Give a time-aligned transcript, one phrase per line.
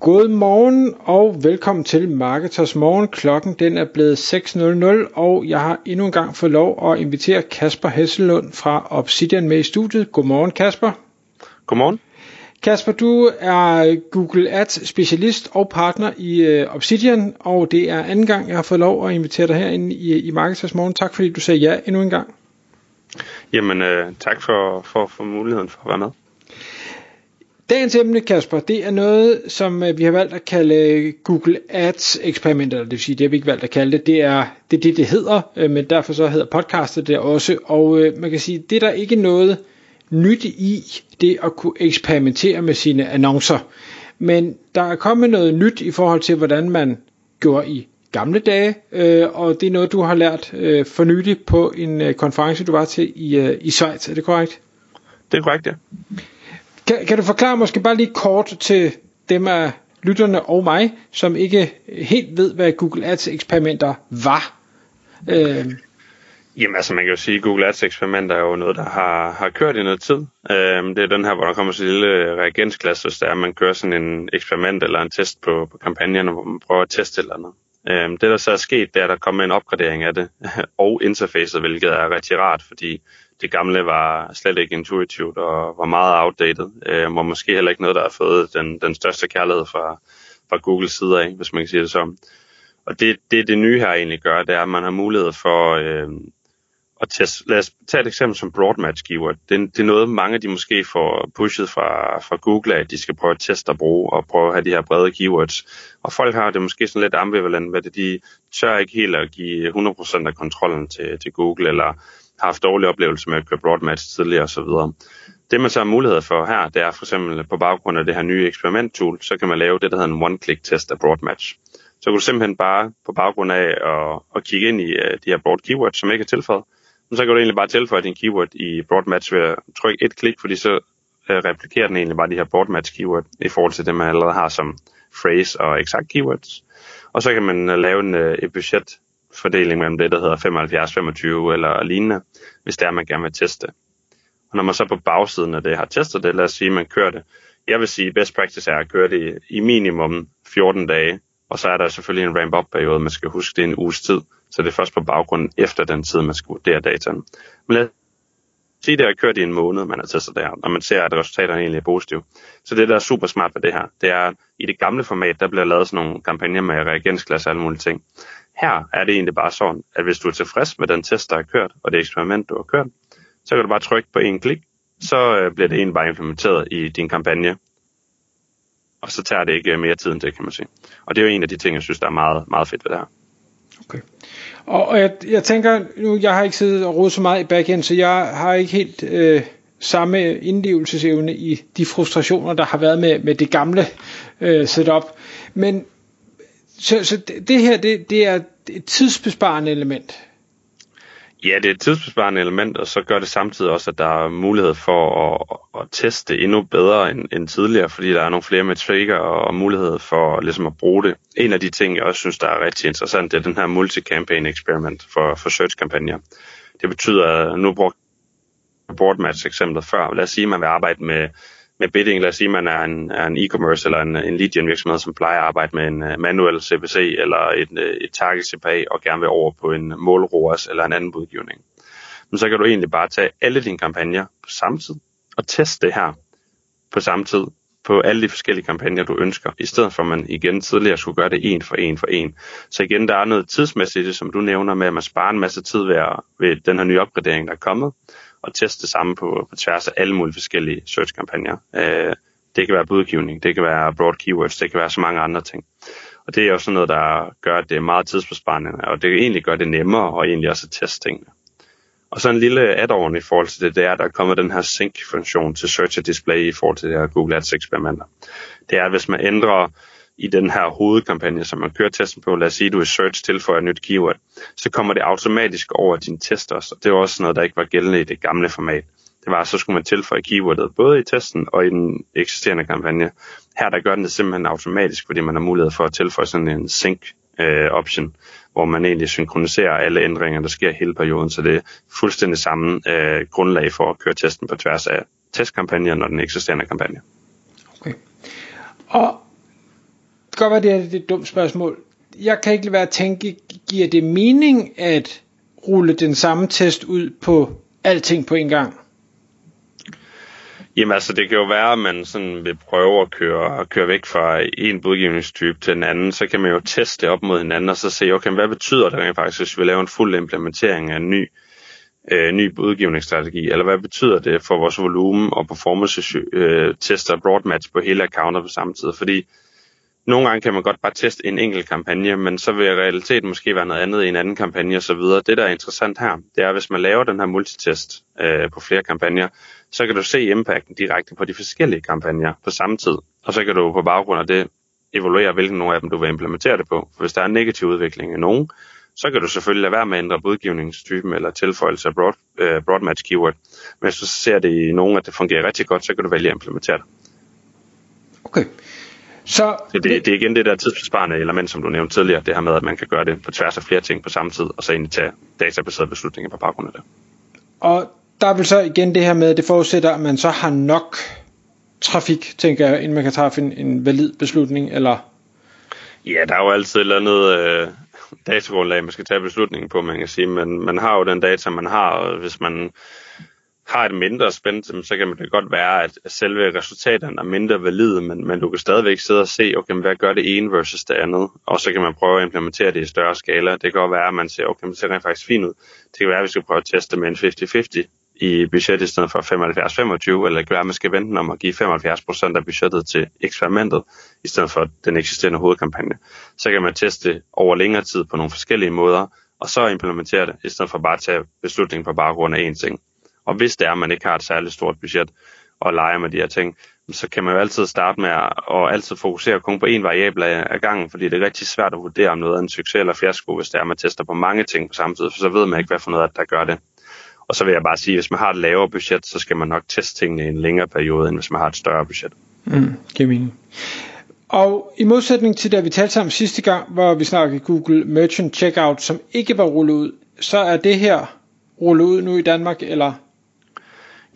[0.00, 3.08] God morgen og velkommen til Marketers Morgen.
[3.08, 7.42] Klokken den er blevet 6.00, og jeg har endnu en gang fået lov at invitere
[7.42, 10.12] Kasper Hesselund fra Obsidian med i studiet.
[10.12, 10.92] Godmorgen Kasper.
[11.66, 12.00] Godmorgen.
[12.62, 18.26] Kasper, du er Google Ads specialist og partner i uh, Obsidian, og det er anden
[18.26, 20.94] gang, jeg har fået lov at invitere dig herinde i, i Marketers Morgen.
[20.94, 22.34] Tak fordi du sagde ja endnu en gang.
[23.52, 26.10] Jamen, øh, tak for, for, for muligheden for at være med.
[27.70, 31.58] Dagens emne, Kasper, det er noget, som øh, vi har valgt at kalde øh, Google
[31.68, 34.44] Ads eksperimenter, det vil sige, det har vi ikke valgt at kalde det, det er
[34.70, 38.30] det, er det, det hedder, øh, men derfor så hedder podcastet det også, og man
[38.30, 39.58] kan sige, det er der ikke noget
[40.10, 40.84] nyt i,
[41.20, 43.58] det at kunne eksperimentere med sine annoncer,
[44.18, 46.98] men der er kommet noget nyt i forhold til, hvordan man
[47.40, 48.74] gjorde i gamle dage,
[49.30, 50.46] og det er noget, du har lært
[50.86, 54.60] for nylig på en konference, du var til i, i Schweiz, er det korrekt?
[55.32, 55.72] Det er korrekt, ja.
[56.88, 58.92] Kan, kan du forklare måske bare lige kort til
[59.28, 59.72] dem af
[60.02, 64.60] lytterne og mig, som ikke helt ved, hvad Google Ads eksperimenter var?
[65.28, 65.66] Øh.
[66.56, 69.32] Jamen altså man kan jo sige, at Google Ads eksperimenter er jo noget, der har,
[69.32, 70.16] har kørt i noget tid.
[70.50, 73.34] Øh, det er den her, hvor der kommer sådan en lille reagensklasse, hvis der er,
[73.34, 76.90] man kører sådan en eksperiment eller en test på, på kampagnerne, hvor man prøver at
[76.90, 77.52] teste eller andet.
[77.88, 80.28] Øh, det der så er sket, det er, at der kommer en opgradering af det,
[80.78, 83.02] og interfacet, hvilket er rigtig rart, fordi
[83.40, 87.82] det gamle var slet ikke intuitivt og var meget outdated, øhm, og måske heller ikke
[87.82, 90.00] noget, der har fået den, den største kærlighed fra,
[90.48, 92.18] fra Googles side af, hvis man kan sige det sådan.
[92.86, 95.72] Og det, det, det nye her egentlig gør, det er, at man har mulighed for
[95.74, 96.08] øh,
[97.00, 97.48] og teste.
[97.48, 99.36] Lad os tage et eksempel som broadmatch keyword.
[99.48, 103.16] Det, det er noget, mange de måske får pushet fra, fra Google, at de skal
[103.16, 105.64] prøve at teste og bruge, og prøve at have de her brede keywords.
[106.02, 108.20] Og folk har det måske sådan lidt ambivalent, hvad det de
[108.60, 111.92] tør ikke helt at give 100% af kontrollen til, til Google, eller
[112.40, 114.72] har haft dårlige oplevelser med at køre broadmatch tidligere osv.
[115.50, 118.14] Det man så har mulighed for her, det er for eksempel på baggrund af det
[118.14, 121.58] her nye eksperiment-tool, så kan man lave det, der hedder en one-click-test af broadmatch.
[122.00, 125.30] Så kan du simpelthen bare på baggrund af at, at kigge ind i øh, de
[125.30, 126.64] her broad keywords, som ikke er tilføjet,
[127.16, 130.16] så kan du egentlig bare tilføje din keyword i broad match ved at trykke et
[130.16, 130.72] klik, fordi så
[131.30, 134.08] øh, replikerer den egentlig bare de her broad match keyword i forhold til det, man
[134.08, 134.78] allerede har som
[135.22, 136.64] phrase og exact keywords.
[137.12, 138.98] Og så kan man øh, lave en, øh, et budget
[139.42, 142.20] fordeling mellem det, der hedder 75-25 eller lignende,
[142.62, 143.66] hvis det er, man gerne vil teste.
[144.50, 146.74] Og når man så på bagsiden af det har testet det, lad os sige, at
[146.74, 147.22] man kører det.
[147.66, 151.20] Jeg vil sige, best practice er at køre det i minimum 14 dage,
[151.50, 154.00] og så er der selvfølgelig en ramp-up periode, man skal huske, det er en uges
[154.00, 154.20] tid,
[154.50, 157.24] så det er først på baggrund efter den tid, man skal vurdere dataen.
[157.66, 157.90] Men lad os
[158.84, 161.02] sige, det har kørt i en måned, man har testet det her, og man ser,
[161.02, 162.22] at resultaterne egentlig er positive.
[162.64, 165.04] Så det, der er super smart ved det her, det er, at i det gamle
[165.04, 168.02] format, der bliver lavet sådan nogle kampagner med reagensglas og alle mulige ting.
[168.60, 171.36] Her er det egentlig bare sådan, at hvis du er tilfreds med den test, der
[171.36, 172.86] er kørt, og det eksperiment, du har kørt,
[173.44, 174.58] så kan du bare trykke på en klik,
[175.00, 177.56] så øh, bliver det egentlig bare implementeret i din kampagne.
[179.00, 180.68] Og så tager det ikke mere tid end det, kan man sige.
[181.06, 182.84] Og det er jo en af de ting, jeg synes, der er meget, meget fedt
[182.84, 183.06] ved det her.
[183.84, 183.98] Okay.
[184.66, 187.82] Og jeg, jeg tænker, nu jeg har ikke siddet og rodet så meget i backend,
[187.82, 189.42] så jeg har ikke helt øh,
[189.80, 193.86] samme indlevelsesevne i de frustrationer, der har været med, med det gamle
[194.40, 195.04] øh, setup.
[195.54, 195.84] Men
[196.78, 197.16] så, så
[197.48, 198.40] det her, det, det er
[198.70, 200.18] et tidsbesparende element.
[201.44, 204.28] Ja, det er et tidsbesparende element, og så gør det samtidig også, at der er
[204.28, 208.64] mulighed for at, at teste endnu bedre end, end tidligere, fordi der er nogle flere
[208.64, 211.14] metrikker og, og mulighed for ligesom at bruge det.
[211.36, 213.66] En af de ting, jeg også synes, der er rigtig interessant, det er den her
[213.66, 216.18] multi-campaign experiment for, for search-kampagner.
[216.80, 217.98] Det betyder, at nu brugte
[218.96, 220.14] boardmatch eksemplet før.
[220.14, 221.28] Lad os sige, at man vil arbejde med
[221.80, 224.36] med bidding, lad os sige, at man er en, er en e-commerce eller en, en
[224.36, 228.10] lead virksomhed, som plejer at arbejde med en øh, manuel CPC eller et, øh, et
[228.12, 231.60] target CPA og gerne vil over på en målroas eller en anden budgivning.
[232.30, 234.94] Men så kan du egentlig bare tage alle dine kampagner på samme tid
[235.36, 236.12] og teste det her
[236.90, 237.44] på samme tid
[237.84, 241.14] på alle de forskellige kampagner, du ønsker, i stedet for at man igen tidligere skulle
[241.14, 242.34] gøre det en for en for en.
[242.70, 245.62] Så igen, der er noget tidsmæssigt, som du nævner med, at man sparer en masse
[245.62, 245.96] tid ved,
[246.40, 247.92] ved den her nye opgradering, der er kommet,
[248.42, 251.56] og teste det samme på, på tværs af alle mulige forskellige search-kampagner.
[251.74, 252.14] Øh,
[252.56, 255.40] det kan være budgivning, det kan være broad keywords, det kan være så mange andre
[255.40, 255.64] ting.
[256.26, 259.14] Og det er jo sådan noget, der gør, at det er meget tidsbesparende, og det
[259.14, 261.26] egentlig gør det nemmere og egentlig også at teste tingene.
[262.10, 264.36] Og så en lille add-on i forhold til det, det er, at der er kommet
[264.36, 268.04] den her sync-funktion til Search og Display i forhold til det her Google Ads eksperimenter.
[268.70, 269.68] Det er, at hvis man ændrer
[270.18, 272.84] i den her hovedkampagne, som man kører testen på, lad os sige, at du i
[272.84, 274.16] search tilføjer et nyt keyword,
[274.56, 276.74] så kommer det automatisk over din test også.
[276.74, 278.84] Og det er også noget, der ikke var gældende i det gamle format.
[279.24, 283.10] Det var, så skulle man tilføje keywordet både i testen og i den eksisterende kampagne.
[283.58, 286.48] Her der gør den det simpelthen automatisk, fordi man har mulighed for at tilføje sådan
[286.48, 287.00] en sync
[287.40, 288.16] øh, option,
[288.52, 291.60] hvor man egentlig synkroniserer alle ændringer, der sker hele perioden, så det er
[292.00, 296.66] fuldstændig samme øh, grundlag for at køre testen på tværs af testkampagnen og den eksisterende
[296.66, 297.00] kampagne.
[297.80, 297.94] Okay.
[298.88, 299.20] Og
[300.38, 301.78] godt være, det er et dumt spørgsmål.
[302.18, 303.36] Jeg kan ikke lade være at tænke,
[303.70, 305.22] giver det mening at
[305.68, 307.50] rulle den samme test ud på
[307.84, 308.74] alting på en gang?
[310.76, 313.88] Jamen altså, det kan jo være, at man sådan vil prøve at køre, at køre
[313.88, 316.12] væk fra en budgivningstype til en anden.
[316.12, 319.16] Så kan man jo teste op mod hinanden og så se, okay, hvad betyder det
[319.16, 321.30] faktisk, hvis vi laver en fuld implementering af en ny,
[322.12, 323.50] øh, ny budgivningsstrategi?
[323.50, 328.02] Eller hvad betyder det for vores volumen og performance øh, tester broad match på hele
[328.02, 328.92] accounter på samme tid?
[328.98, 329.26] Fordi
[330.08, 333.54] nogle gange kan man godt bare teste en enkelt kampagne, men så vil realiteten måske
[333.54, 335.00] være noget andet i en anden kampagne osv.
[335.00, 338.60] Det, der er interessant her, det er, hvis man laver den her multitest øh, på
[338.60, 339.28] flere kampagner,
[339.70, 342.96] så kan du se impacten direkte på de forskellige kampagner på samme tid.
[343.24, 344.48] Og så kan du på baggrund af det
[344.92, 346.88] evaluere, hvilken nogle af dem du vil implementere det på.
[346.94, 348.50] For hvis der er en negativ udvikling i nogen,
[348.96, 352.62] så kan du selvfølgelig lade være med at ændre budgivningstypen eller tilføjelse af broad, øh,
[352.62, 353.34] broad match keyword.
[353.80, 356.10] Men hvis du ser det i nogen, at det fungerer rigtig godt, så kan du
[356.10, 356.84] vælge at implementere det.
[358.24, 358.44] Okay.
[359.28, 362.34] Så det, det, det er igen det der tidsbesparende element, som du nævnte tidligere, det
[362.34, 364.44] her med, at man kan gøre det på tværs af flere ting på samme tid,
[364.56, 365.10] og så egentlig tage
[365.40, 366.82] databaserede beslutninger på baggrund af det.
[367.60, 367.90] Og
[368.20, 370.50] der er vel så igen det her med, at det forudsætter, at man så har
[370.50, 370.96] nok
[371.80, 374.96] trafik, tænker jeg, inden man kan træffe en, en valid beslutning, eller?
[376.06, 377.68] Ja, der er jo altid et eller andet øh,
[378.26, 381.50] datagrundlag, man skal tage beslutningen på, man kan sige, men man har jo den data,
[381.50, 382.70] man har, og hvis man
[383.68, 388.00] har et mindre spænd, så kan det godt være, at selve resultaterne er mindre valide,
[388.00, 390.94] men, men du kan stadigvæk sidde og se, okay, hvad gør det ene versus det
[390.94, 393.52] andet, og så kan man prøve at implementere det i større skala.
[393.52, 395.52] Det kan godt være, at man ser, okay, det ser rent faktisk fint ud.
[395.92, 398.86] Det kan være, at vi skal prøve at teste med en 50-50 i budget i
[398.86, 402.36] stedet for 75-25, eller det kan være, at man skal vente om at give 75%
[402.36, 403.82] af budgettet til eksperimentet,
[404.24, 405.98] i stedet for den eksisterende hovedkampagne.
[406.38, 409.06] Så kan man teste over længere tid på nogle forskellige måder,
[409.40, 412.54] og så implementere det, i stedet for bare at tage beslutningen på baggrund af én
[412.54, 412.80] ting.
[413.28, 415.10] Og hvis det er, at man ikke har et særligt stort budget
[415.60, 416.56] og leger med de her ting,
[416.90, 420.22] så kan man jo altid starte med at og altid fokusere kun på én variabel
[420.22, 422.92] ad gangen, fordi det er rigtig svært at vurdere, om noget er en succes eller
[422.92, 425.28] fiasko, hvis det er, at man tester på mange ting på samme tid, for så
[425.28, 426.58] ved man ikke, hvad for noget, der gør det.
[427.28, 429.36] Og så vil jeg bare sige, at hvis man har et lavere budget, så skal
[429.36, 432.12] man nok teste tingene i en længere periode, end hvis man har et større budget.
[432.44, 433.34] Mm, giver mening.
[434.28, 438.36] Og i modsætning til det, vi talte sammen sidste gang, hvor vi snakkede Google Merchant
[438.36, 441.18] Checkout, som ikke var rullet ud, så er det her
[441.60, 442.92] rullet ud nu i Danmark, eller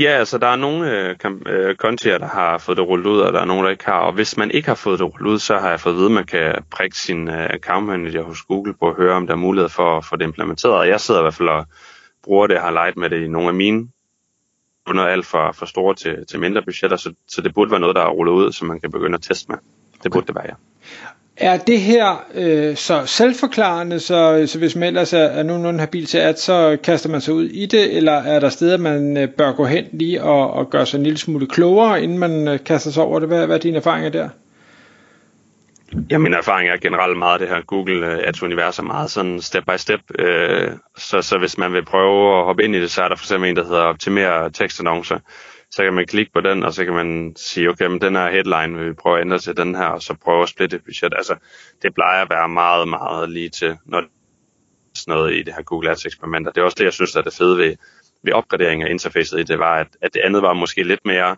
[0.00, 1.16] Ja, altså der er nogle øh,
[1.46, 4.00] øh, kontier, der har fået det rullet ud, og der er nogle, der ikke har.
[4.00, 6.06] Og hvis man ikke har fået det rullet ud, så har jeg fået at vide,
[6.06, 9.34] at man kan prikke sin øh, account manager hos Google på at høre, om der
[9.34, 10.74] er mulighed for at få det implementeret.
[10.74, 11.66] Og jeg sidder i hvert fald og
[12.22, 13.88] bruger det, har leget med det i nogle af mine
[14.86, 17.96] under alt for, for store til, til mindre budgetter, så, så det burde være noget,
[17.96, 19.58] der er rullet ud, som man kan begynde at teste med.
[20.02, 20.54] Det burde det være, ja.
[21.40, 26.06] Er det her øh, så selvforklarende, så, så hvis man ellers er, er nogenlunde habil
[26.06, 29.28] til at, så kaster man sig ud i det, eller er der steder, man øh,
[29.28, 32.64] bør gå hen lige og, og gøre sig en lille smule klogere, inden man øh,
[32.64, 33.28] kaster sig over det?
[33.28, 34.28] Hvad, hvad er dine erfaringer der?
[36.10, 39.40] Ja, min erfaring er generelt meget det her Google øh, Ads univers er meget sådan
[39.40, 40.00] step by step.
[40.18, 43.16] Øh, så, så hvis man vil prøve at hoppe ind i det, så er der
[43.16, 45.18] for eksempel en, der hedder optimere tekstannoncer
[45.70, 48.30] så kan man klikke på den, og så kan man sige, okay, men den her
[48.30, 51.14] headline vil vi prøve at ændre til den her, og så prøve at splitte budget.
[51.16, 51.34] Altså,
[51.82, 54.02] det plejer at være meget, meget lige til, når
[54.94, 56.52] sådan noget i det her Google Ads eksperimenter.
[56.52, 57.76] Det er også det, jeg synes, er det fede ved,
[58.22, 61.36] ved opgraderingen af interfacet i det, var, at, at det andet var måske lidt mere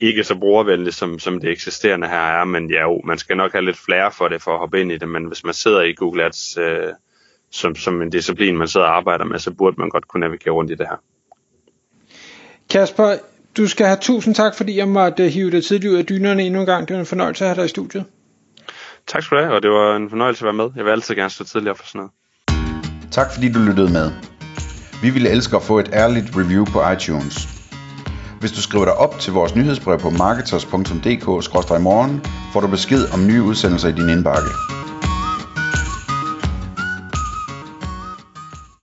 [0.00, 3.52] ikke så brugervenligt, som, som det eksisterende her er, men ja, jo, man skal nok
[3.52, 5.82] have lidt flere for det, for at hoppe ind i det, men hvis man sidder
[5.82, 6.88] i Google Ads øh,
[7.50, 10.54] som, som en disciplin, man sidder og arbejder med, så burde man godt kunne navigere
[10.54, 10.96] rundt i det her.
[12.70, 13.16] Kasper,
[13.56, 16.60] du skal have tusind tak, fordi jeg måtte hive dig tidligt ud af dynerne endnu
[16.60, 16.88] en gang.
[16.88, 18.04] Det var en fornøjelse at have dig i studiet.
[19.06, 20.70] Tak skal du have, og det var en fornøjelse at være med.
[20.76, 22.12] Jeg vil altid gerne stå tidligere for sådan noget.
[23.10, 24.10] Tak fordi du lyttede med.
[25.02, 27.48] Vi ville elske at få et ærligt review på iTunes.
[28.40, 33.42] Hvis du skriver dig op til vores nyhedsbrev på marketers.dk-morgen, får du besked om nye
[33.42, 34.48] udsendelser i din indbakke.